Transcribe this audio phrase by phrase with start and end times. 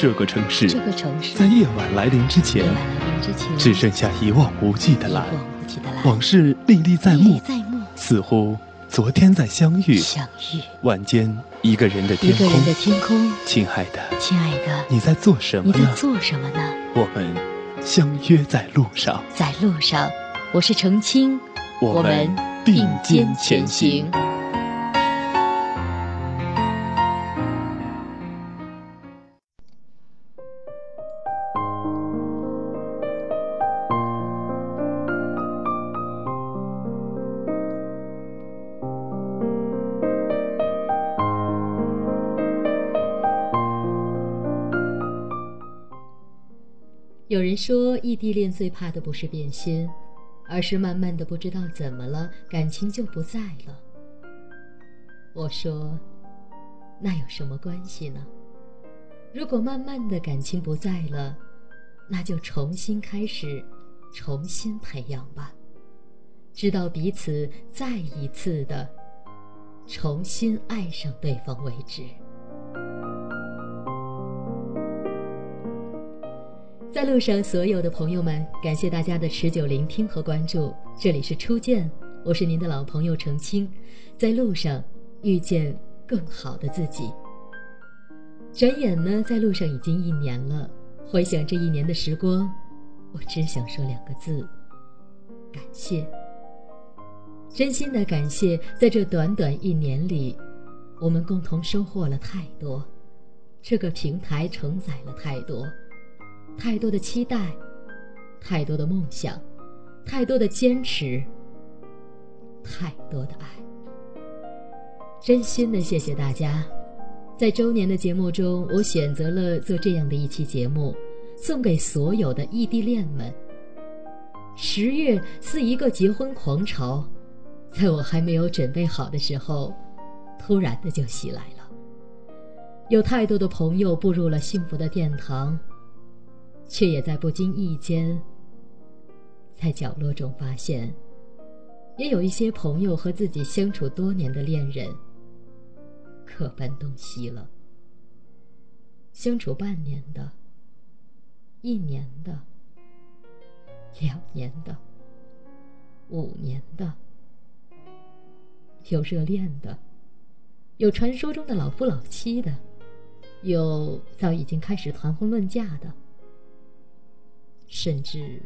[0.00, 2.64] 这个城市，这个城市在夜晚来临之前，
[3.58, 5.26] 只剩下一望无际的蓝
[6.04, 8.56] 往事历历在目，在目，似乎
[8.88, 9.98] 昨天在相遇。
[9.98, 10.60] 相遇。
[10.82, 15.74] 晚间一个人的天空一个人，的天空，亲爱的，亲爱的，你在做什么呢？
[15.76, 16.60] 你在做什么呢？
[16.94, 17.26] 我们
[17.82, 20.08] 相约在路上，在路上，
[20.52, 21.40] 我是程青，
[21.80, 22.28] 我们
[22.64, 24.08] 并并肩前行
[48.18, 49.88] 地恋最怕的不是变心，
[50.48, 53.78] 而是慢慢的不知道怎么了，感情就不在了。
[55.34, 55.98] 我说，
[57.00, 58.26] 那有什么关系呢？
[59.32, 61.36] 如果慢慢的感情不在了，
[62.08, 63.64] 那就重新开始，
[64.12, 65.52] 重新培养吧，
[66.52, 68.88] 直到彼此再一次的
[69.86, 72.02] 重新爱上对方为止。
[76.90, 80.74] 在路上，所有的朋友们，感谢大家的持久聆听和关注。
[80.98, 81.88] 这里是初见，
[82.24, 83.70] 我是您的老朋友程青，
[84.16, 84.82] 在路上
[85.22, 87.12] 遇见更好的自己。
[88.54, 90.68] 转眼呢，在路上已经一年了，
[91.06, 92.50] 回想这一年的时光，
[93.12, 94.48] 我只想说两个字：
[95.52, 96.06] 感谢。
[97.50, 100.34] 真心的感谢，在这短短一年里，
[101.00, 102.82] 我们共同收获了太多，
[103.60, 105.66] 这个平台承载了太多。
[106.58, 107.56] 太多的期待，
[108.40, 109.40] 太多的梦想，
[110.04, 111.22] 太多的坚持，
[112.64, 113.46] 太多的爱。
[115.22, 116.66] 真心的谢谢大家，
[117.38, 120.92] 在周年的节目中，我选择了做这样的一期节目，
[121.36, 123.32] 送给所有的异地恋们。
[124.56, 127.08] 十月似一个结婚狂潮，
[127.70, 129.72] 在我还没有准备好的时候，
[130.40, 131.70] 突然的就袭来了。
[132.88, 135.56] 有太多的朋友步入了幸福的殿堂。
[136.68, 138.20] 却也在不经意间，
[139.56, 140.94] 在角落中发现，
[141.96, 144.94] 也有一些朋友和自己相处多年的恋人
[146.24, 147.48] 各奔东西了。
[149.12, 150.30] 相处半年的、
[151.62, 152.38] 一年的、
[154.00, 154.76] 两年的、
[156.10, 156.92] 五年的，
[158.90, 159.76] 有热恋的，
[160.76, 162.54] 有传说中的老夫老妻的，
[163.42, 165.92] 有早已经开始谈婚论嫁的。
[167.68, 168.42] 甚至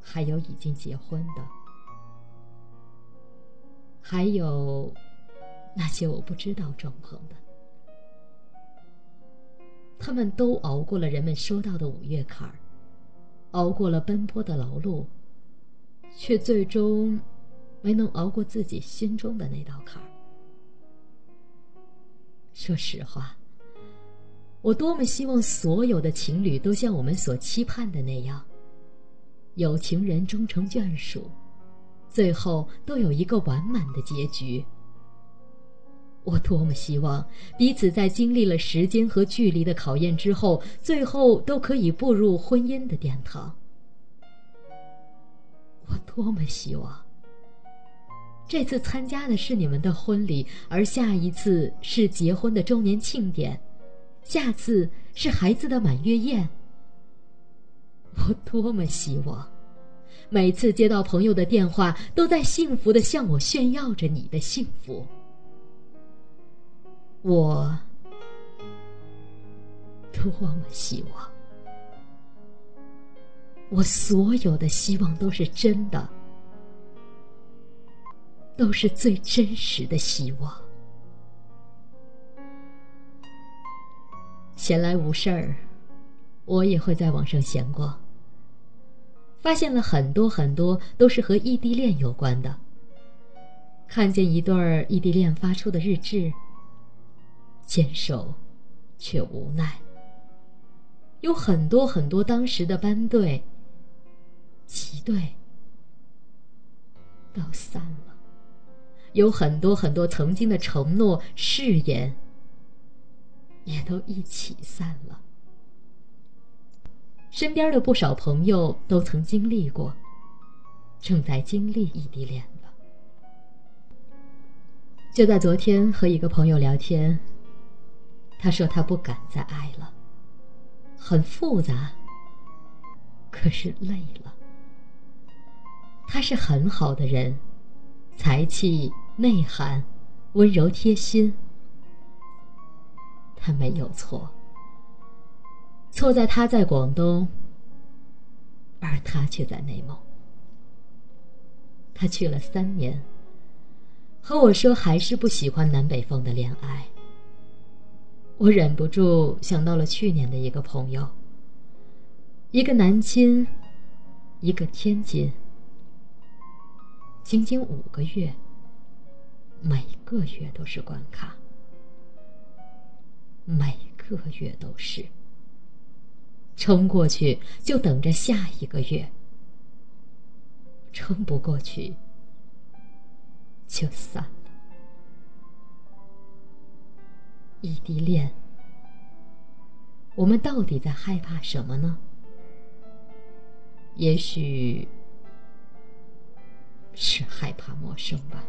[0.00, 1.42] 还有已经结婚的，
[4.00, 4.92] 还有
[5.74, 7.36] 那些我不知道状况的，
[9.98, 12.54] 他们都熬过了人们说到的五月坎儿，
[13.52, 15.06] 熬过了奔波的劳碌，
[16.16, 17.18] 却最终
[17.80, 20.08] 没能熬过自己心中的那道坎儿。
[22.52, 23.36] 说实话。
[24.62, 28.40] 我多么希望所有的情侣都像我们所期盼的那样，
[29.56, 31.28] 有情人终成眷属，
[32.08, 34.64] 最后都有一个完满的结局。
[36.22, 37.26] 我多么希望
[37.58, 43.52] 彼此在经历了时间和距离的考验之后，最后都可以步入婚姻的殿堂。
[45.88, 46.96] 我多么希望
[48.46, 53.60] 这次参加的是你们的婚礼，而下一次是结婚的周年庆典。
[54.22, 56.48] 下次是孩子的满月宴。
[58.14, 59.50] 我多么希望，
[60.28, 65.06] 每次接到朋友的电话，都在幸福的向我炫耀着你的幸福。
[67.22, 67.78] 我
[70.12, 71.28] 多么希望，
[73.70, 76.08] 我所有的希望都是真的，
[78.56, 80.61] 都是最真实的希望。
[84.62, 85.56] 闲来无事儿，
[86.44, 87.98] 我也会在网上闲逛。
[89.40, 92.56] 发现了很多很多都是和异地恋有关的。
[93.88, 96.32] 看见一对儿异地恋发出的日志，
[97.66, 98.34] 坚守
[98.98, 99.80] 却无奈。
[101.22, 103.42] 有很多很多当时的班队、
[104.68, 105.34] 齐队
[107.34, 108.14] 都散了，
[109.12, 112.14] 有很多很多曾经的承诺、誓言。
[113.64, 115.20] 也都一起散了。
[117.30, 119.94] 身边的不少朋友都曾经历过，
[121.00, 122.68] 正在经历异地恋的。
[125.14, 127.18] 就在昨天和一个朋友聊天，
[128.38, 129.92] 他说他不敢再爱了，
[130.96, 131.92] 很复杂，
[133.30, 134.34] 可是累了。
[136.06, 137.38] 他是很好的人，
[138.16, 139.82] 才气内涵，
[140.34, 141.32] 温柔贴心。
[143.44, 144.30] 他没有错，
[145.90, 147.26] 错在他在广东，
[148.78, 149.98] 而他却在内蒙。
[151.92, 153.02] 他去了三年，
[154.20, 156.86] 和我说还是不喜欢南北风的恋爱。
[158.38, 161.08] 我忍不住想到了去年的一个朋友，
[162.52, 163.44] 一个南京，
[164.38, 165.32] 一个天津。
[167.24, 168.32] 仅仅五个月，
[169.60, 171.34] 每个月都是关卡，
[173.44, 175.06] 每个月都是。
[176.56, 179.10] 撑过去就等着下一个月，
[180.92, 181.94] 撑不过去
[183.66, 184.30] 就散了。
[187.62, 188.32] 异地恋，
[190.14, 191.98] 我们到底在害怕什么呢？
[193.96, 194.86] 也许。
[196.94, 198.44] 是害怕陌生吧。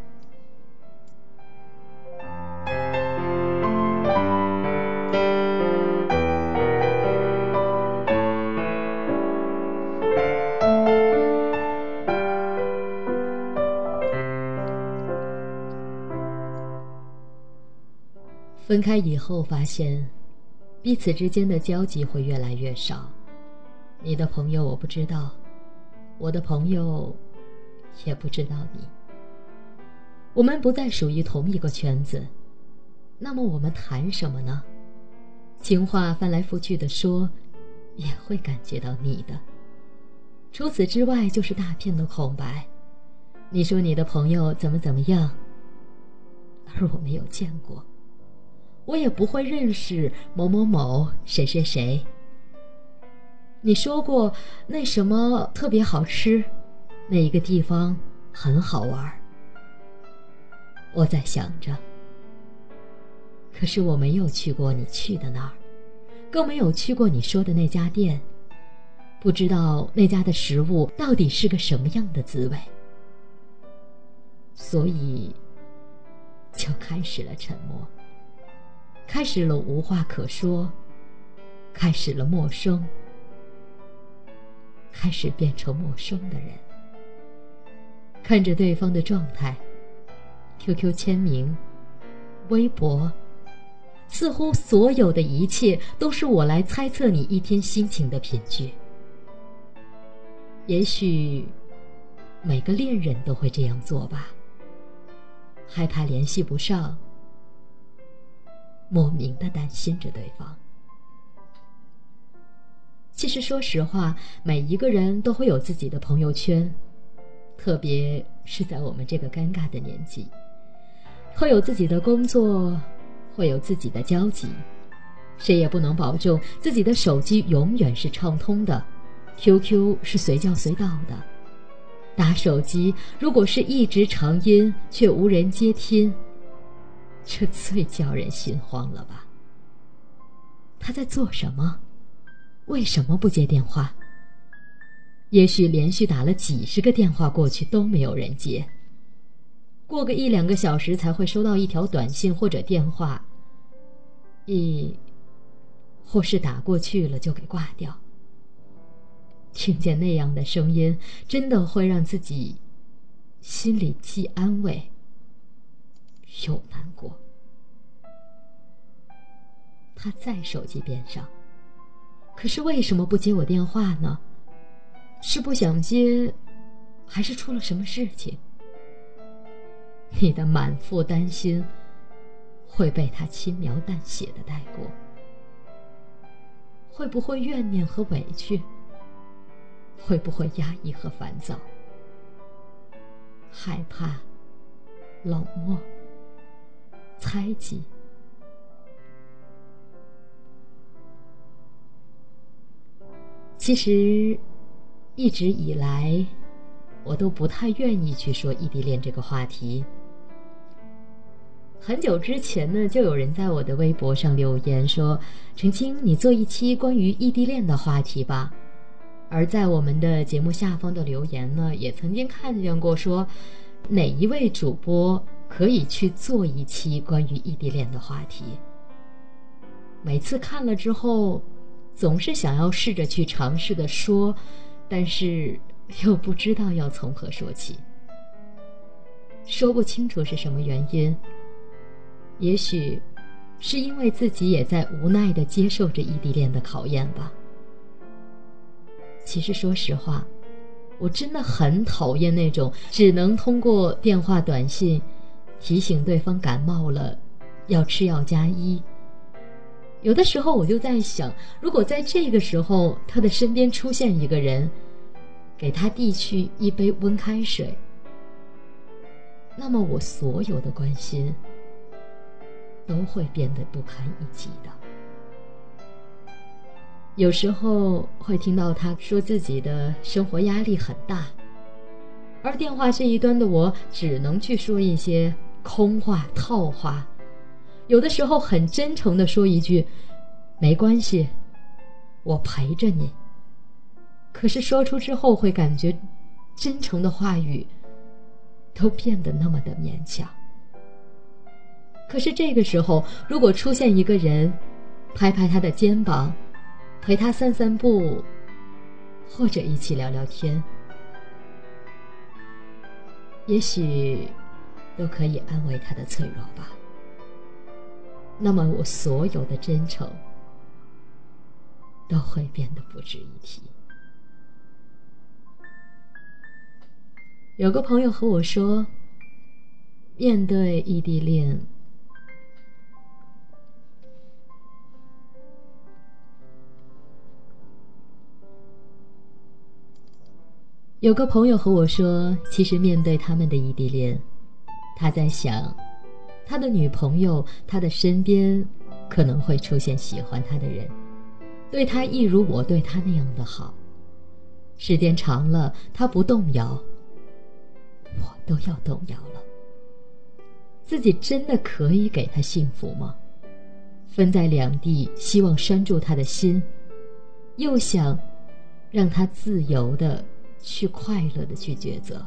[18.74, 20.04] 分开以后，发现
[20.81, 23.08] 彼此之间的交集会越来越少。
[24.02, 25.31] 你的朋友我不知道，
[26.18, 27.16] 我的朋友。
[28.04, 28.80] 也不知道你，
[30.34, 32.25] 我们不再属于同一个圈子，
[33.20, 34.64] 那么我们谈什么呢？
[35.60, 37.30] 情话翻来覆去的说，
[37.96, 39.40] 也会感觉到腻的。
[40.52, 42.66] 除此之外，就是大片的空白。
[43.52, 45.30] 你说你的朋友怎么怎么样，
[46.76, 47.86] 而我没有见过，
[48.85, 52.06] 我也不会认识某某某谁谁谁。
[53.62, 54.33] 你说过
[54.68, 56.44] 那什么特别好吃。
[57.09, 57.97] 那一个地方
[58.31, 59.13] 很好玩
[60.94, 61.75] 我在想着，
[63.53, 65.51] 可是我没有去过你去的那儿，
[66.31, 68.21] 更没有去过你说的那家店，
[69.19, 72.57] 不知道那家的食物到底是个什么样的滋味，
[74.53, 75.35] 所以
[76.53, 77.85] 就开始了沉默，
[79.08, 80.72] 开始了无话可说，
[81.74, 82.84] 开始了陌生，
[84.92, 86.50] 开始变成陌生的人。
[88.24, 89.56] 看着对方的状态
[90.60, 91.56] ，QQ 签名、
[92.50, 93.12] 微博，
[94.08, 98.72] 似乎所有的一切都是我来猜测你一天心情的凭据。
[100.66, 101.46] 也许
[102.42, 104.28] 每个恋人都会这样做吧，
[105.68, 106.98] 害怕联系不上，
[108.94, 110.56] 莫名的担心着对方。
[113.12, 116.72] 其实，说实话，每一个人都会有自己的朋友圈。
[117.57, 120.28] 特别是在我们这个尴尬的年纪，
[121.34, 122.80] 会有自己的工作，
[123.36, 124.48] 会有自己的交集，
[125.38, 128.84] 谁也不能保证自己的手机永远是畅通的
[129.38, 131.16] ，QQ 是随叫随到的。
[132.16, 136.13] 打手机如果是一直长音却无人接听，
[137.25, 139.25] 这最叫人心慌了吧？
[140.80, 141.80] 他在做什么？
[142.66, 143.94] 为什么不接电话？
[145.30, 148.68] 也许连续打了几十个电话过去都没有人接，
[149.88, 153.26] 过个一两个小时才会收到一条短信或者电话，
[154.45, 154.95] 一
[156.06, 157.97] 或是打过去了就给挂掉。
[159.54, 160.97] 听见那样的声音，
[161.28, 162.57] 真的会让自己
[163.42, 164.92] 心里既安慰
[166.45, 167.19] 又难过。
[170.04, 171.26] 他在手机边上，
[172.36, 174.19] 可是为什么不接我电话呢？
[175.22, 176.33] 是不想接，
[177.07, 178.38] 还是出了什么事情？
[180.19, 181.64] 你的满腹担心
[182.68, 184.86] 会被他轻描淡写的带过，
[186.90, 188.62] 会不会怨念和委屈？
[190.06, 191.57] 会不会压抑和烦躁？
[193.50, 194.19] 害怕、
[195.24, 195.80] 冷漠、
[197.19, 197.81] 猜忌？
[203.64, 204.38] 其实。
[205.16, 206.26] 一直以来，
[207.04, 209.86] 我都不太愿意去说异地恋这个话题。
[211.80, 215.18] 很久之前呢，就有人在我的微博上留言说
[215.56, 218.52] ：“澄清，你做一期关于异地恋的话题吧。”
[219.30, 223.26] 而在我们的节目下方的留言呢，也曾经看见过说，
[223.88, 228.44] 哪一位主播可以去做一期关于异地恋的话题。
[230.02, 231.40] 每次看了之后，
[231.95, 234.35] 总是想要试着去尝试的说，
[234.90, 235.59] 但是
[236.04, 237.78] 又不知道要从何说起，
[239.45, 241.16] 说不清楚是什么原因。
[242.40, 243.02] 也许
[243.59, 247.31] 是因为自己也在无奈的接受着异地恋的考验吧。
[249.23, 250.26] 其实说实话，
[251.00, 255.02] 我真的很讨厌那种只能通过电话、短信
[255.59, 257.18] 提醒对方感冒了，
[257.68, 258.81] 要吃药加医。
[260.04, 264.69] 有的时候我就在想，如果在这个时候他的身边出现一个人，
[265.57, 267.74] 给他递去一杯温开水，
[269.56, 271.33] 那么我所有的关心
[272.86, 274.69] 都会变得不堪一击的。
[277.16, 281.28] 有时候会听到他说自己的生活压力很大，
[282.42, 285.33] 而电话这一端的我只能去说一些
[285.64, 287.07] 空话套话。
[287.87, 289.85] 有的时候很真诚的说一句
[290.59, 291.28] ：“没关系，
[292.23, 293.11] 我陪着你。”
[294.31, 295.95] 可是说出之后会感觉，
[296.56, 297.66] 真诚的话语
[298.73, 300.28] 都变得那么的勉强。
[302.09, 304.52] 可是这个时候，如果出现一个人，
[305.13, 306.33] 拍拍他的肩膀，
[307.02, 308.23] 陪他散散步，
[309.30, 310.61] 或者一起聊聊天，
[313.45, 314.28] 也许
[314.97, 316.69] 都可以安慰他的脆弱吧。
[318.40, 320.09] 那么，我所有的真诚
[322.09, 323.61] 都会变得不值一提。
[327.56, 328.85] 有个朋友和我说，
[330.18, 331.57] 面对异地恋，
[340.99, 344.19] 有个朋友和我说，其实面对他们的异地恋，
[344.97, 345.73] 他在想。
[346.45, 348.66] 他的女朋友，他的身边
[349.09, 350.88] 可能会出现喜欢他的人，
[351.71, 353.73] 对他一如我对他那样的好。
[354.78, 356.81] 时间长了，他不动摇，
[358.19, 359.42] 我都要动摇了。
[360.83, 363.16] 自己真的可以给他幸福吗？
[364.07, 366.62] 分在两地，希望拴住他的心，
[367.56, 368.19] 又想
[368.92, 370.23] 让他自由的
[370.59, 372.23] 去快乐的去抉择。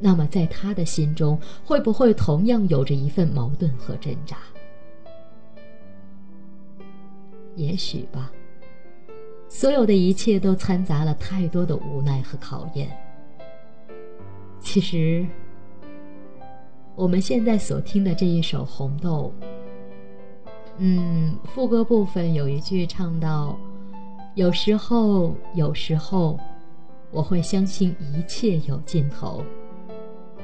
[0.00, 4.36] 那么，在他的心中，会不会同样有着一份矛盾和挣扎？
[7.56, 8.30] 也许吧。
[9.48, 12.88] 所有的一切都掺杂了太多的无奈和考验。
[14.60, 15.26] 其实，
[16.94, 19.32] 我们现在所听的这一首《红豆》，
[20.76, 23.58] 嗯，副歌部分有一句唱到
[24.36, 26.38] ：“有时候，有时候，
[27.10, 29.42] 我会相信一切有尽头。”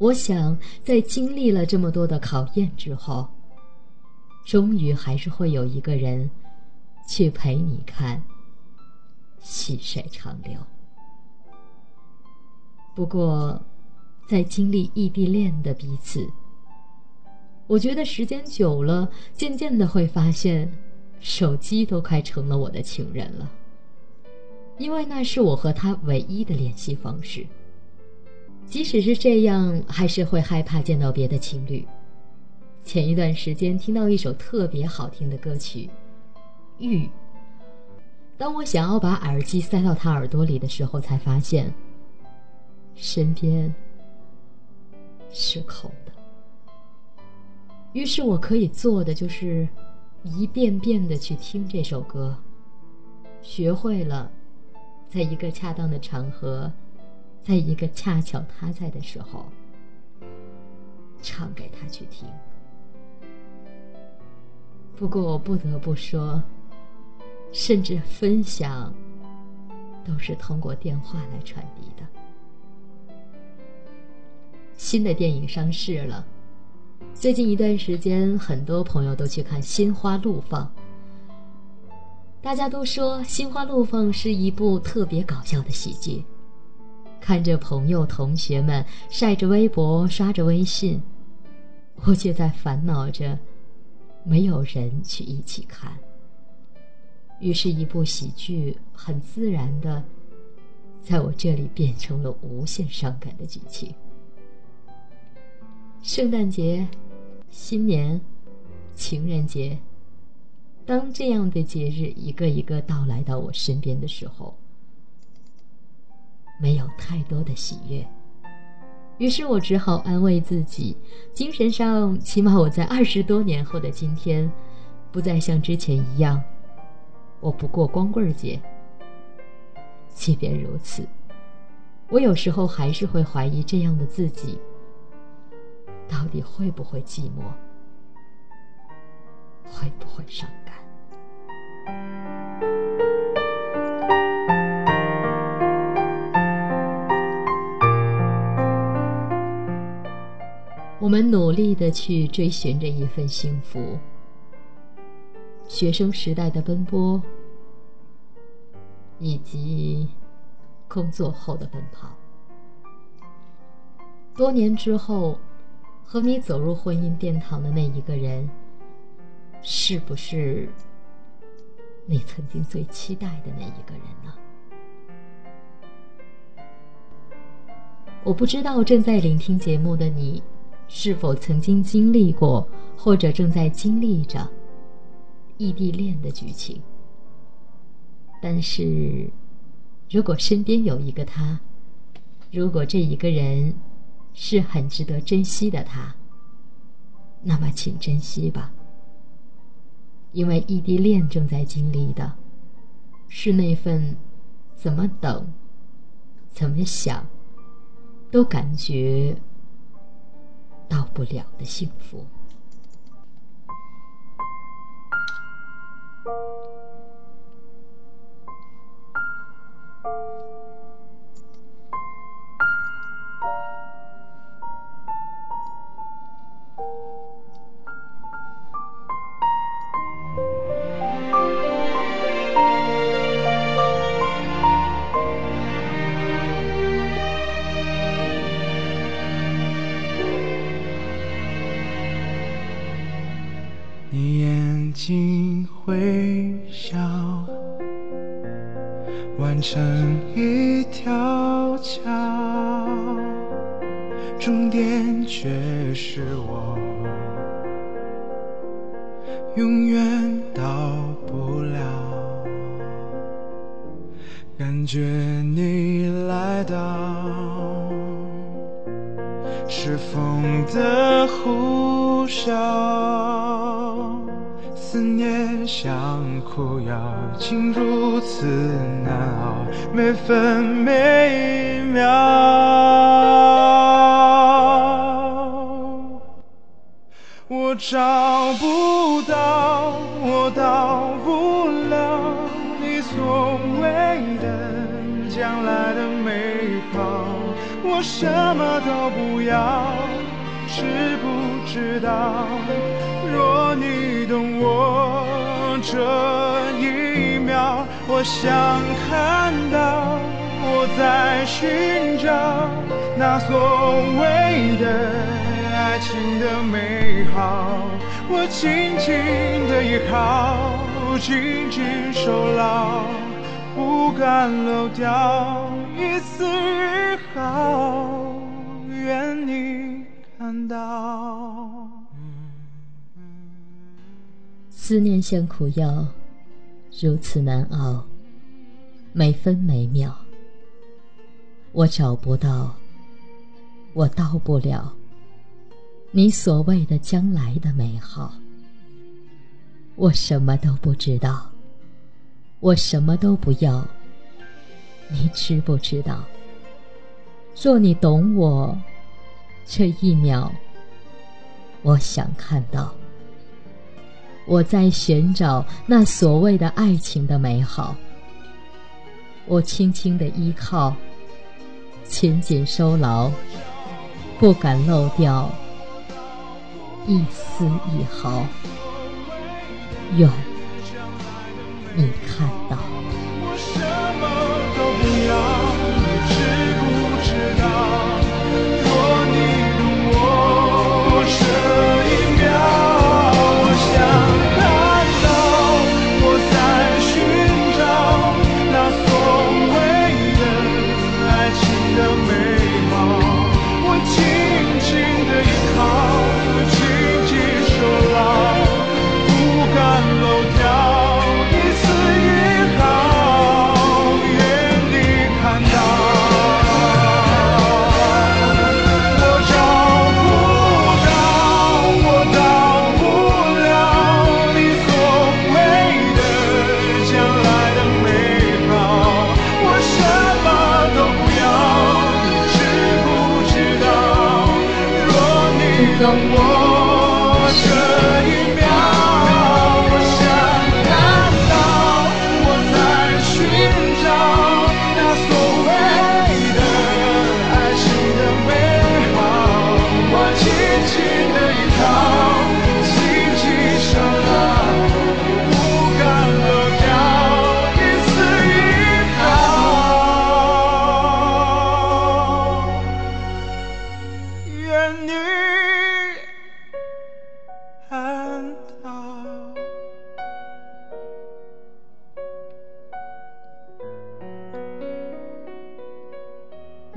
[0.00, 3.28] 我想，在经历了这么多的考验之后，
[4.46, 6.30] 终于还是会有一个人，
[7.06, 8.22] 去陪你看
[9.40, 10.58] 细水长流。
[12.94, 13.60] 不过，
[14.26, 16.26] 在经历异地恋的彼此，
[17.66, 20.72] 我觉得时间久了，渐渐的会发现，
[21.20, 23.50] 手机都快成了我的情人了，
[24.78, 27.46] 因为那是我和他唯一的联系方式。
[28.70, 31.84] 即使是这样，还是会害怕见到别的情侣。
[32.84, 35.90] 前一段时间听到一首特别好听的歌曲
[36.78, 37.04] 《玉》，
[38.38, 41.74] 当我想要把耳机塞到他耳朵里的时候，才发现
[42.94, 43.74] 身边
[45.32, 46.12] 是空的。
[47.92, 49.68] 于是我可以做的就是
[50.22, 52.36] 一遍遍的去听这首歌，
[53.42, 54.30] 学会了
[55.08, 56.72] 在一个恰当的场合。
[57.42, 59.46] 在一个恰巧他在的时候，
[61.22, 62.28] 唱给他去听。
[64.96, 66.42] 不过我不得不说，
[67.52, 68.92] 甚至分享
[70.04, 72.06] 都是通过电话来传递的。
[74.76, 76.24] 新的电影上市了，
[77.14, 80.64] 最近一段时间，很多朋友都去看《心花怒放》。
[82.42, 86.24] 大家都说《心花怒放》是一部特别搞笑的喜剧。
[87.20, 91.00] 看着朋友、同学们晒着微博、刷着微信，
[92.04, 93.38] 我却在烦恼着，
[94.24, 95.92] 没有人去一起看。
[97.38, 100.02] 于是，一部喜剧很自然的
[101.02, 103.94] 在我这里变成了无限伤感的剧情。
[106.02, 106.86] 圣诞节、
[107.50, 108.20] 新年、
[108.94, 109.78] 情人节，
[110.84, 114.54] 当这样的节日一个一个到来到我身边的时候，
[116.60, 118.06] 没有太多的喜悦。
[119.18, 120.96] 于是我只好安慰自己，
[121.32, 124.50] 精神上起码我在二十多年后的今天，
[125.12, 126.42] 不再像之前一样，
[127.40, 128.60] 我不过光棍节。
[130.14, 131.06] 即便如此，
[132.08, 134.58] 我有时候还是会怀疑这样的自己，
[136.08, 137.42] 到底会不会寂寞，
[139.70, 140.74] 会不会伤感。
[151.10, 153.98] 我们努力的去追寻着一份幸福，
[155.66, 157.20] 学生时代的奔波，
[159.18, 160.08] 以及
[160.86, 162.10] 工作后的奔跑。
[164.36, 165.36] 多年之后，
[166.04, 168.48] 和你走入婚姻殿堂的那一个人，
[169.62, 170.68] 是不是
[172.06, 174.32] 你曾经最期待的那一个人呢？
[178.22, 180.40] 我不知道正在聆听节目的你。
[180.92, 184.50] 是否曾经经历过，或者正在经历着
[185.56, 186.82] 异地恋的剧情？
[188.42, 189.30] 但是，
[190.10, 191.60] 如果身边有一个他，
[192.50, 193.72] 如果这一个人
[194.34, 196.12] 是很值得珍惜的他，
[197.40, 198.72] 那么请珍惜吧。
[200.32, 202.32] 因为异地恋正在经历的，
[203.28, 204.16] 是那份
[204.74, 205.52] 怎么等、
[206.50, 207.24] 怎么想，
[208.32, 209.36] 都感觉。
[210.90, 212.26] 到不了的幸福。
[298.90, 299.86] 要不要，
[300.66, 301.24] 知不
[301.64, 302.44] 知道？
[303.32, 305.94] 若你懂我这
[306.80, 310.18] 一秒，我想看到
[310.62, 312.28] 我在寻找
[313.16, 313.48] 那所
[314.18, 314.84] 谓的。
[315.72, 317.78] 爱情的美好，
[318.28, 319.08] 我紧紧
[319.68, 320.56] 的依靠，
[321.18, 323.02] 紧紧守牢，
[323.74, 328.10] 不敢漏掉一丝一毫，
[329.00, 330.04] 愿你
[330.38, 331.88] 看到。
[334.68, 336.06] 思念像苦药，
[337.00, 338.04] 如此难熬，
[339.12, 340.12] 每分每秒，
[341.72, 342.74] 我找不到，
[343.92, 344.92] 我到不了。
[346.10, 348.34] 你所谓的将来的美好，
[349.94, 351.48] 我什么都不知道，
[352.58, 353.86] 我什么都不要。
[355.08, 356.24] 你知不知道？
[357.62, 358.76] 若你懂我，
[359.72, 360.50] 这一秒，
[361.82, 362.92] 我想看到，
[364.44, 367.94] 我在寻找那所谓的爱情的美好。
[369.46, 370.92] 我轻轻的依靠，
[372.02, 373.30] 紧紧收牢，
[374.40, 375.48] 不敢漏掉。
[377.06, 378.44] 一丝一毫，
[380.16, 380.28] 愿
[381.94, 382.76] 你看到。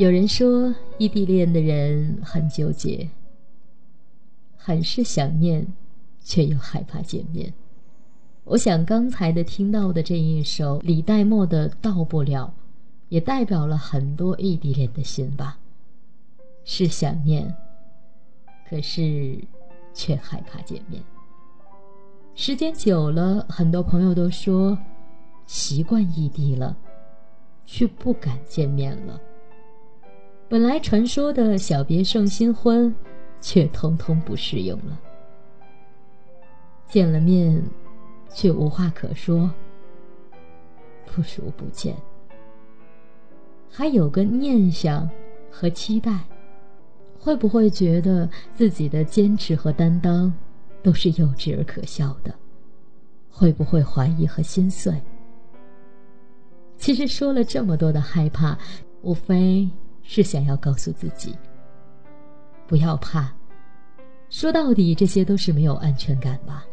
[0.04, 3.08] 有人说，异地恋的人很纠结，
[4.58, 5.66] 很是想念，
[6.20, 7.54] 却又害怕见面。
[8.44, 12.54] 我想刚才的听到的这一首李代沫的《到不了》，
[13.08, 15.58] 也代表了很多异地恋的心吧。
[16.66, 17.56] 是想念，
[18.70, 19.40] 可是
[19.94, 21.02] 却害怕见面。
[22.36, 24.78] 时间久了，很多朋友都说
[25.46, 26.76] 习惯异地了，
[27.66, 29.18] 却不敢见面了。
[30.50, 32.94] 本来传说的小别胜新婚，
[33.42, 35.00] 却通通不适用了。
[36.88, 37.60] 见了面，
[38.32, 39.50] 却无话可说，
[41.08, 41.96] 不如不见。
[43.72, 45.10] 还有个念想
[45.50, 46.20] 和期待，
[47.18, 50.32] 会不会觉得自己的坚持和担当
[50.84, 52.32] 都是幼稚而可笑的？
[53.32, 54.94] 会不会怀疑和心碎？
[56.78, 58.56] 其实说了这么多的害怕，
[59.02, 59.68] 无非
[60.04, 61.36] 是想要告诉自己，
[62.68, 63.34] 不要怕。
[64.30, 66.66] 说到底，这些都是没有安全感吧？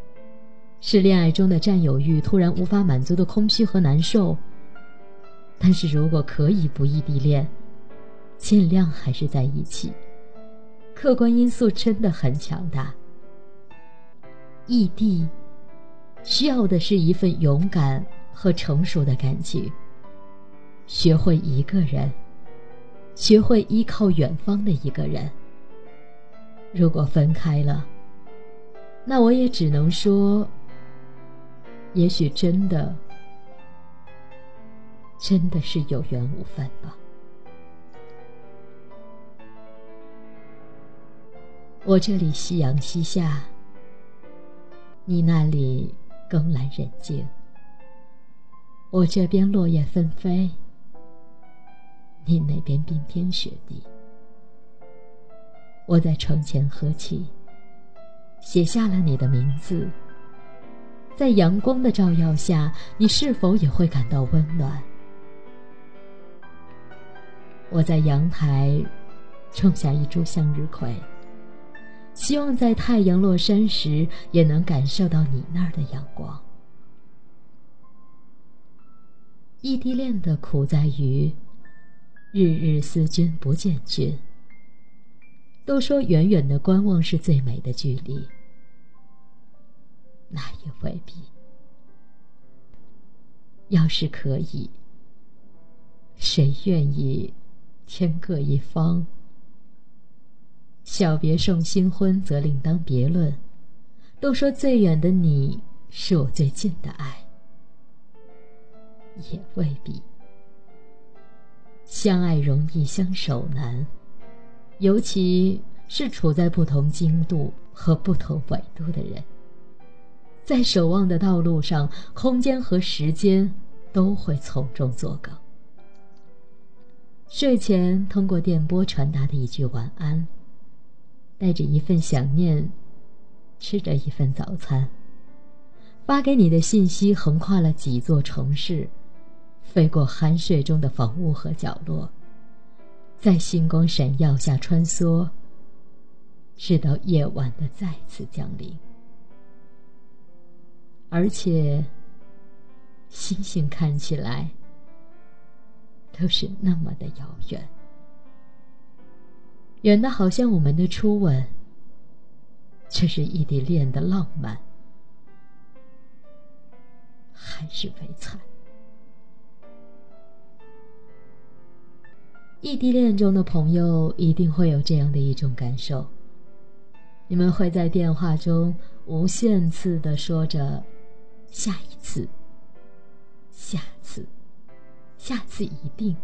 [0.80, 4.36] 是恋爱中的占有欲突然无法满足的空虚和难受。
[5.58, 7.46] 但是如果可以不异地恋，
[8.38, 9.92] 尽量还是在一起。
[10.94, 12.94] 客观因素真的很强大。
[14.66, 15.28] 异地
[16.22, 19.70] 需要的是一份勇敢和成熟的感情，
[20.86, 22.10] 学会一个人。
[23.20, 25.30] 学会依靠远方的一个人。
[26.72, 27.86] 如果分开了，
[29.04, 30.48] 那我也只能说，
[31.92, 32.96] 也许真的，
[35.18, 36.96] 真的是有缘无分吧。
[41.84, 43.44] 我这里夕阳西下，
[45.04, 45.94] 你那里
[46.26, 47.28] 更阑人静。
[48.88, 50.50] 我这边落叶纷飞。
[52.30, 53.82] 你那边冰天雪地，
[55.84, 57.26] 我在窗前喝气，
[58.40, 59.90] 写下了你的名字。
[61.16, 64.80] 在阳光的照耀下，你是否也会感到温暖？
[67.68, 68.80] 我在阳台
[69.50, 70.94] 种下一株向日葵，
[72.14, 76.40] 希望在太阳落山时也能感受到你那儿的阳光。
[79.62, 81.28] 异地恋的苦在于。
[82.32, 84.18] 日日思君不见君。
[85.64, 88.26] 都说远远的观望是最美的距离，
[90.28, 91.12] 那也未必。
[93.68, 94.68] 要是可以，
[96.16, 97.32] 谁愿意
[97.86, 99.06] 天各一方？
[100.82, 103.32] 小别胜新婚，则另当别论。
[104.18, 107.24] 都说最远的你是我最近的爱，
[109.30, 110.02] 也未必。
[111.90, 113.84] 相爱容易相守难，
[114.78, 119.20] 尤其是处在不同经度和不同纬度的人，
[120.44, 123.52] 在守望的道路上，空间和时间
[123.92, 125.34] 都会从中作梗。
[127.28, 130.28] 睡前通过电波传达的一句晚安，
[131.38, 132.70] 带着一份想念，
[133.58, 134.88] 吃着一份早餐，
[136.06, 138.88] 发给你的信息横跨了几座城市。
[139.72, 142.10] 飞过酣睡中的房屋和角落，
[143.20, 145.28] 在星光闪耀下穿梭，
[146.56, 148.76] 直到夜晚的再次降临。
[151.08, 151.84] 而且，
[153.08, 154.50] 星星看起来
[156.18, 157.68] 都是那么的遥远，
[159.82, 161.46] 远的好像我们的初吻，
[162.88, 164.58] 却是异地恋的浪漫，
[167.32, 168.36] 还是悲惨。
[172.62, 176.06] 异地恋中的朋友一定会有这样的一种感受：
[177.26, 178.74] 你们会在电话中
[179.06, 180.82] 无限次的说着
[181.50, 182.28] “下一次
[183.50, 184.26] ”“下次
[185.16, 186.14] ”“下次一定”。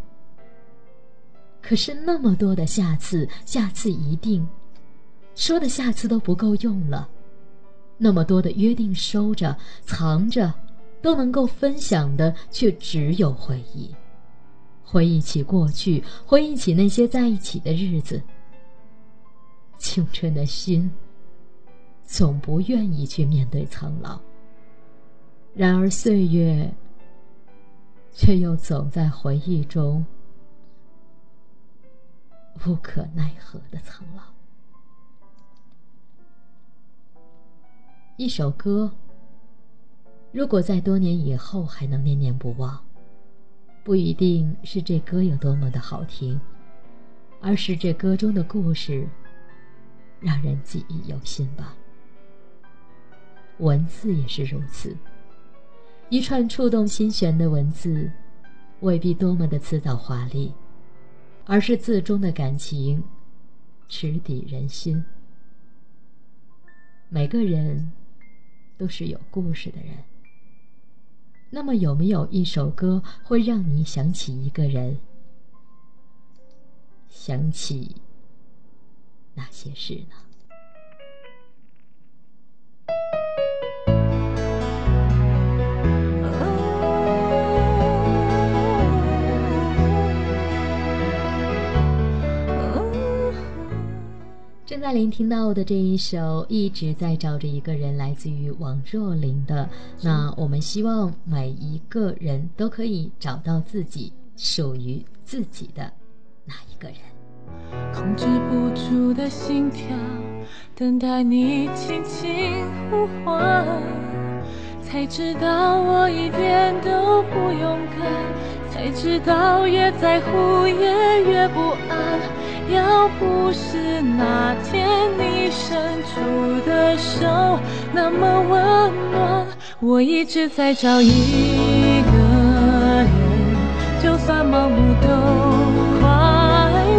[1.62, 4.46] 可是那么多的“下次”“下次一定”，
[5.34, 7.08] 说的下次都不够用了。
[7.96, 10.52] 那么多的约定收着、藏着，
[11.00, 13.90] 都能够分享的，却只有回忆。
[14.86, 18.22] 回忆起过去，回忆起那些在一起的日子。
[19.76, 20.90] 青春的心，
[22.04, 24.20] 总不愿意去面对苍老。
[25.54, 26.72] 然而岁月，
[28.12, 30.06] 却又总在回忆中
[32.64, 34.22] 无可奈何的苍老。
[38.16, 38.90] 一首歌，
[40.32, 42.85] 如果在多年以后还能念念不忘，
[43.86, 46.40] 不一定是这歌有多么的好听，
[47.40, 49.06] 而是这歌中的故事
[50.18, 51.72] 让人记忆犹新吧。
[53.58, 54.96] 文字也是如此。
[56.08, 58.10] 一串触动心弦的文字，
[58.80, 60.52] 未必多么的辞藻华丽，
[61.44, 63.00] 而是字中的感情，
[63.86, 65.00] 直抵人心。
[67.08, 67.92] 每个人
[68.76, 69.94] 都是有故事的人。
[71.50, 74.98] 那么，有没有一首歌会让你想起一个人，
[77.08, 77.96] 想起
[79.34, 80.16] 那些事呢？
[94.66, 99.70] 正在聆听到的这一首一直在找着一个人，来自于王若琳的。
[100.02, 105.92] 那我们希望每一个人都可以找到自己属于自己的
[106.44, 106.96] 那一个人。
[107.94, 109.96] 控制不住的心跳，
[110.74, 113.64] 等待你轻轻呼唤，
[114.82, 118.55] 才知道我一点都不勇敢，
[118.86, 122.20] 才知道越在乎也越不安。
[122.72, 124.86] 要不是那天
[125.18, 127.58] 你伸出的手
[127.92, 129.44] 那么温暖，
[129.80, 132.12] 我一直在找一个
[133.02, 133.08] 人，
[134.00, 135.08] 就算盲目都
[136.00, 136.08] 快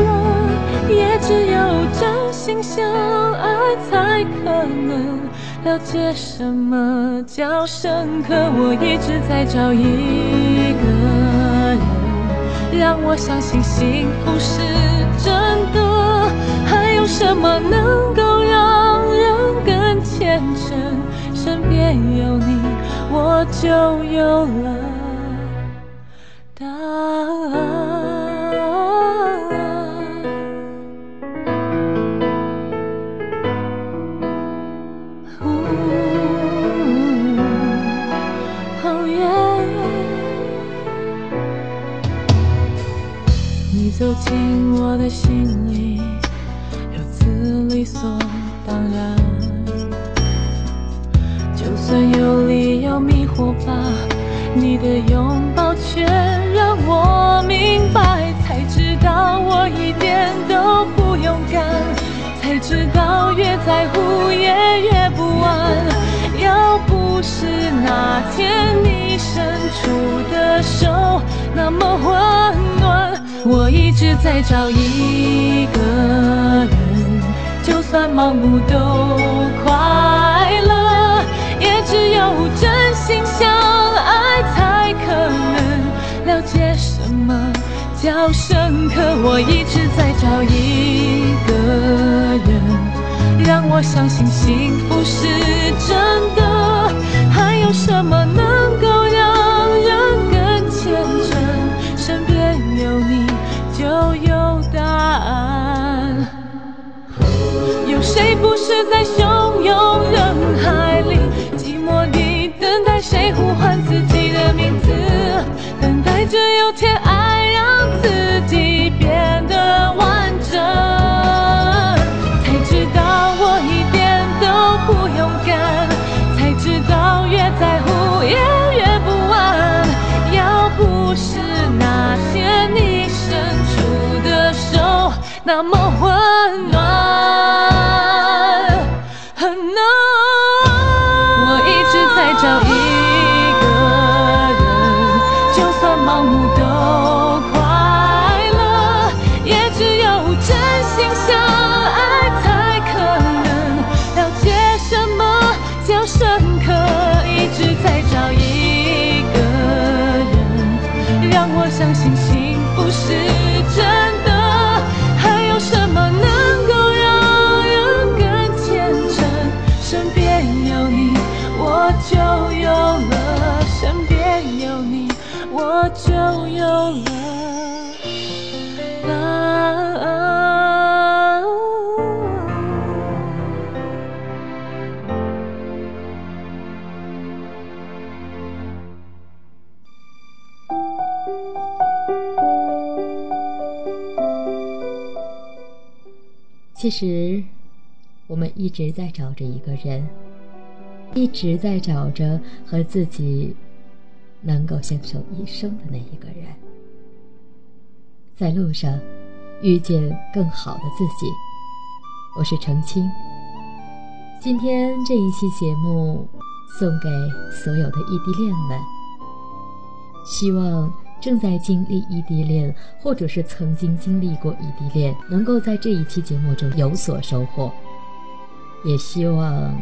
[0.03, 2.83] 乐，也只有真心相
[3.33, 5.21] 爱才可能
[5.67, 8.33] 了解什么叫深刻。
[8.55, 10.87] 我一直在找一个
[12.71, 14.61] 人，让我相信幸福是。
[15.19, 15.33] 真
[15.73, 16.31] 的，
[16.65, 19.27] 还有什么能够让人
[19.65, 20.77] 更虔诚？
[21.35, 22.61] 身边有你，
[23.11, 23.67] 我就
[24.05, 24.86] 有了
[44.07, 46.01] 走进我的心里，
[46.93, 47.99] 如此理所
[48.65, 49.13] 当然。
[51.53, 53.73] 就算有理由迷惑吧，
[54.55, 56.05] 你的拥抱却
[56.55, 61.65] 让我明白，才知道我一点都不勇敢，
[62.39, 65.85] 才知道越在乎也越不安。
[66.39, 67.45] 要不是
[67.83, 69.43] 那天你伸
[69.81, 71.21] 出的手
[71.53, 73.16] 那么温暖。
[73.45, 75.79] 我一直在找一个
[76.65, 77.21] 人，
[77.63, 78.75] 就算盲目都
[79.63, 81.23] 快乐，
[81.59, 82.19] 也只有
[82.59, 83.47] 真心相
[83.95, 85.55] 爱才可能
[86.25, 87.53] 了解什么
[88.01, 88.95] 叫深刻。
[89.23, 91.53] 我一直在找一个
[92.45, 92.49] 人，
[93.45, 95.27] 让我相信幸福是
[95.87, 95.95] 真
[96.35, 96.41] 的。
[97.31, 98.46] 还有什么能
[108.17, 111.19] 谁不是在汹涌人海里，
[111.55, 114.89] 寂寞地等待谁呼唤自己的名字，
[115.79, 120.59] 等待着有天爱让自己变得完整，
[122.43, 124.47] 才知道我一点都
[124.87, 125.87] 不勇敢，
[126.35, 128.33] 才知道越在乎也
[128.79, 129.87] 越不安。
[130.33, 131.37] 要不是
[131.77, 133.37] 那些你伸
[133.75, 135.13] 出的手。
[135.43, 135.86] 那么
[163.07, 163.13] 是
[163.73, 163.85] 真
[164.25, 164.31] 的
[165.17, 167.77] 还有什么能够让人
[168.17, 169.23] 更天真
[169.81, 171.13] 身边有你
[171.57, 172.17] 我就
[172.59, 175.07] 有了身边有你
[175.53, 176.11] 我就
[176.49, 177.36] 有了。
[196.87, 197.43] 其实，
[198.27, 200.07] 我们一直在找着一个人，
[201.13, 203.53] 一直在找着和自己
[204.39, 206.45] 能够相守一生的那一个人。
[208.37, 208.97] 在路上，
[209.61, 211.29] 遇见更好的自己。
[212.39, 213.05] 我是程青。
[214.39, 216.25] 今天这一期节目
[216.79, 217.09] 送给
[217.51, 218.79] 所有的异地恋们，
[220.25, 221.06] 希望。
[221.19, 227.71] 正在经历异地恋，或者是曾经经历过异地恋，能够在这一期节目中有所收获。
[228.85, 229.75] 也希望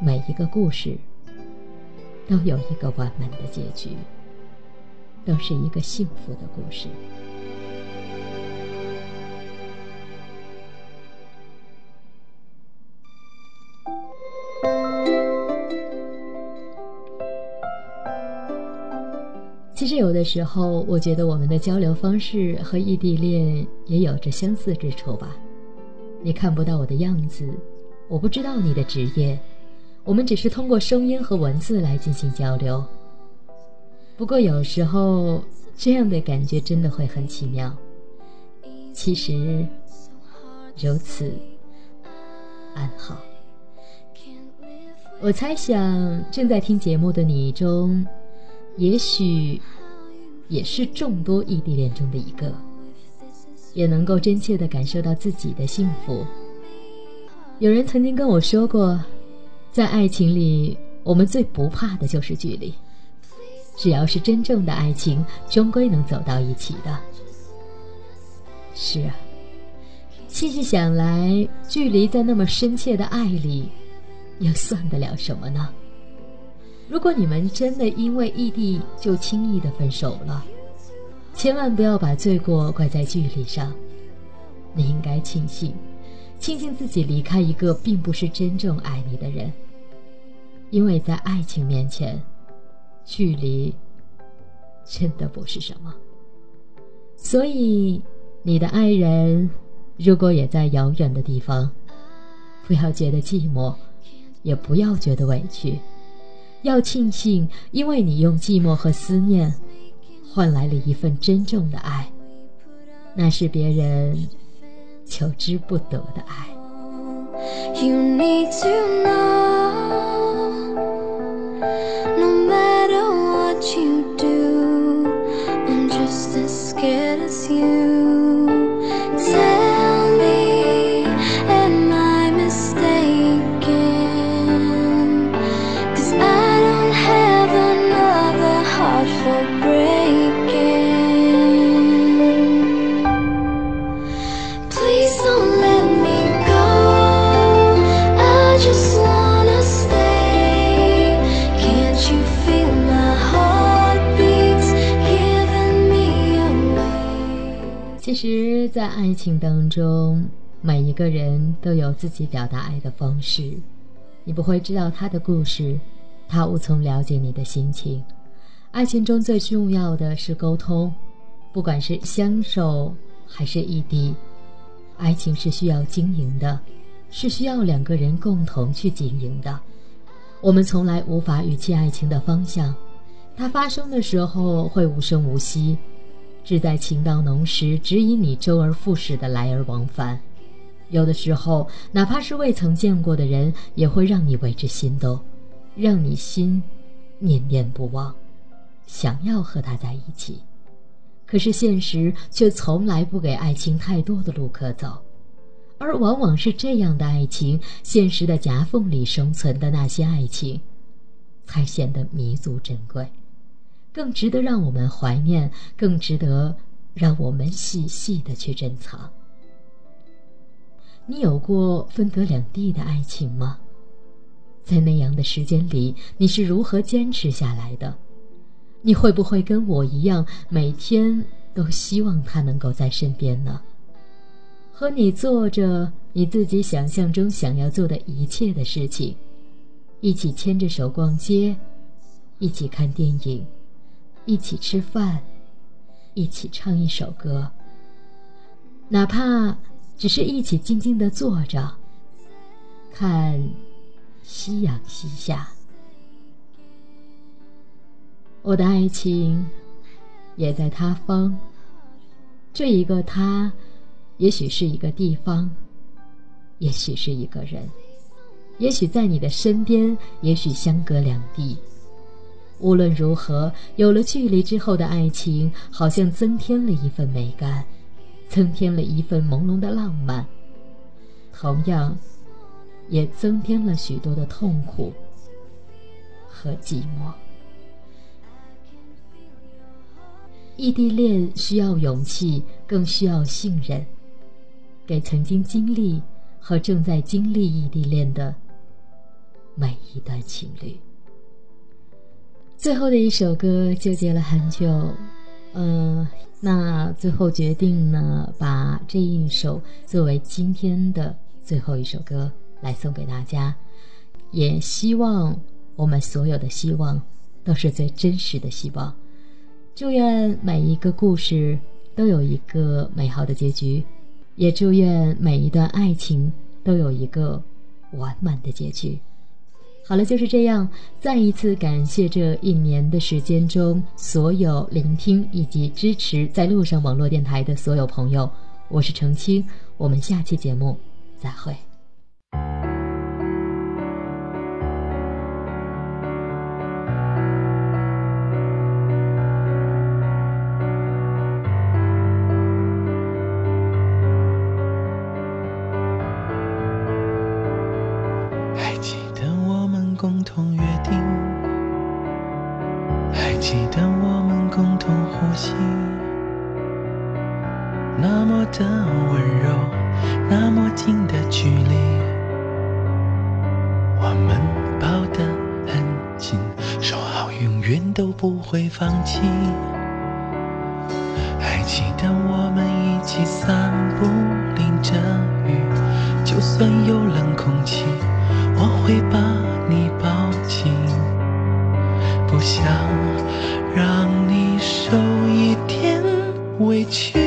[0.00, 0.96] 每一个故事
[2.28, 3.90] 都有一个完满的结局，
[5.24, 6.88] 都是一个幸福的故事。
[20.00, 25.36] 有的时候，我觉得我们的交流方式和异地恋也有着相似之处吧。
[26.22, 27.46] 你看不到我的样子，
[28.08, 29.38] 我不知道你的职业，
[30.02, 32.82] 我们只是通过声音和文字来进行交流。
[34.16, 35.44] 不过有时候
[35.76, 37.70] 这样的感觉真的会很奇妙。
[38.94, 39.66] 其实
[40.78, 41.30] 如此
[42.74, 43.18] 安好。
[45.20, 48.06] 我猜想正在听节目的你中。
[48.76, 49.60] 也许，
[50.50, 52.52] 也是众多异地恋中的一个，
[53.72, 56.26] 也能够真切地感受到自己的幸福。
[57.60, 59.02] 有人曾经跟我说过，
[59.70, 62.74] 在爱情里，我们最不怕的就是距离。
[63.76, 66.98] 只要是真正的爱情，终归能走到一起的。
[68.74, 69.16] 是啊，
[70.26, 73.68] 细细想来，距离在那么深切的爱里，
[74.40, 75.68] 又算得了什么呢？
[76.90, 80.44] 如果你们真的因为异地就轻易的分手了，
[81.34, 83.72] 千万不要把罪过怪在距离上。
[84.74, 85.72] 你应该庆幸，
[86.40, 89.52] 庆幸自己离开一个并不是真正爱你的人。
[90.70, 92.20] 因为在爱情面前，
[93.04, 93.72] 距离
[94.84, 95.94] 真的不是什么。
[97.16, 98.02] 所以，
[98.42, 99.48] 你的爱人
[99.96, 101.70] 如果也在遥远的地方，
[102.66, 103.74] 不要觉得寂寞，
[104.42, 105.78] 也不要觉得委屈。
[106.62, 109.54] 要庆幸，因为你用寂寞和思念，
[110.32, 112.10] 换来了一份真正的爱，
[113.14, 114.28] 那是别人
[115.06, 116.46] 求之不得的爱。
[117.72, 117.88] 其
[158.20, 160.22] 实，在爱情当中，
[160.60, 163.54] 每一个人都有自己表达爱的方式。
[164.24, 165.80] 你不会知道他的故事，
[166.28, 168.04] 他无从了解你的心情。
[168.72, 170.92] 爱情中最重要的是沟通，
[171.50, 172.94] 不管是相守
[173.26, 174.14] 还是异地，
[174.98, 176.60] 爱情是需要经营的，
[177.10, 179.58] 是需要两个人共同去经营的。
[180.42, 182.74] 我们从来无法预期爱情的方向，
[183.34, 185.78] 它发生的时候会无声无息。
[186.50, 190.20] 只在情到浓时，指引你周而复始的来而往返。
[190.88, 195.20] 有的时候，哪怕是未曾见过的人，也会让你为之心动，
[195.76, 196.60] 让你心
[197.20, 198.12] 念念不忘，
[198.84, 200.40] 想要和他在一起。
[201.24, 205.00] 可是现实却从来不给爱情太多的路可走，
[205.78, 210.60] 而往往是这样的爱情，现实的夹缝里生存的那些爱情，
[211.46, 213.06] 才显得弥足珍贵。
[213.92, 216.56] 更值得让我们怀念，更值得
[216.94, 219.10] 让我们细细的去珍藏。
[221.06, 223.58] 你有过分隔两地的爱情吗？
[224.64, 227.96] 在那样的时间里，你是如何坚持下来的？
[228.82, 233.60] 你会不会跟我一样，每天都希望他能够在身边呢？
[234.72, 239.16] 和你做着你自己想象中想要做的一切的事情，
[240.00, 241.56] 一起牵着手逛街，
[242.38, 243.44] 一起看电影。
[244.26, 245.20] 一起吃饭，
[246.14, 247.50] 一起唱一首歌，
[248.88, 249.56] 哪怕
[249.98, 251.76] 只是一起静静的坐着，
[252.92, 253.42] 看
[254.22, 255.48] 夕阳西下。
[258.42, 259.46] 我的爱情
[260.36, 261.36] 也在他方，
[262.52, 263.52] 这一个他，
[264.18, 265.50] 也许是一个地方，
[266.58, 267.68] 也许是一个人，
[268.58, 271.58] 也许在你的身边，也许相隔两地。
[272.60, 277.64] 无论如何，有了距离之后的爱情，好像增添了一份美感，
[278.28, 280.26] 增添了一份朦胧的浪漫，
[281.32, 281.96] 同样，
[282.88, 284.92] 也增添了许多的痛苦
[286.28, 287.12] 和寂寞。
[290.56, 293.84] 异地恋需要勇气，更需要信任。
[294.86, 296.02] 给曾经经历
[296.38, 298.34] 和正在经历异地恋的
[299.54, 300.76] 每一段情侣。
[302.60, 304.68] 最后的一首歌纠结了很久，
[305.54, 306.06] 嗯，
[306.40, 312.30] 那最后决定呢，把这一首作为今天的最后一首歌
[312.60, 313.56] 来送给大家，
[314.30, 315.34] 也希望
[315.74, 317.00] 我们所有的希望
[317.42, 318.94] 都是最真实的希望。
[319.74, 321.58] 祝愿每一个故事
[321.96, 323.82] 都有一个美好的结局，
[324.36, 326.30] 也祝愿每一段爱情
[326.62, 327.42] 都有一个
[327.92, 328.98] 完满的结局。
[329.90, 330.68] 好了，就是这样。
[331.00, 338.30] 再一次感谢这一年的时间中所有聆听以及支持在路上网络电台的所有朋友，
[338.68, 339.44] 我是程青，
[339.76, 340.78] 我们下期节目
[341.18, 341.52] 再会。
[381.72, 384.04] 记得我们一起散步，
[384.56, 384.92] 淋着
[385.46, 385.54] 雨，
[386.24, 387.84] 就算有冷空气，
[388.56, 389.20] 我会把
[389.68, 390.74] 你抱紧，
[392.26, 392.66] 不想
[393.72, 394.96] 让你受
[395.28, 396.02] 一点
[396.58, 397.19] 委屈。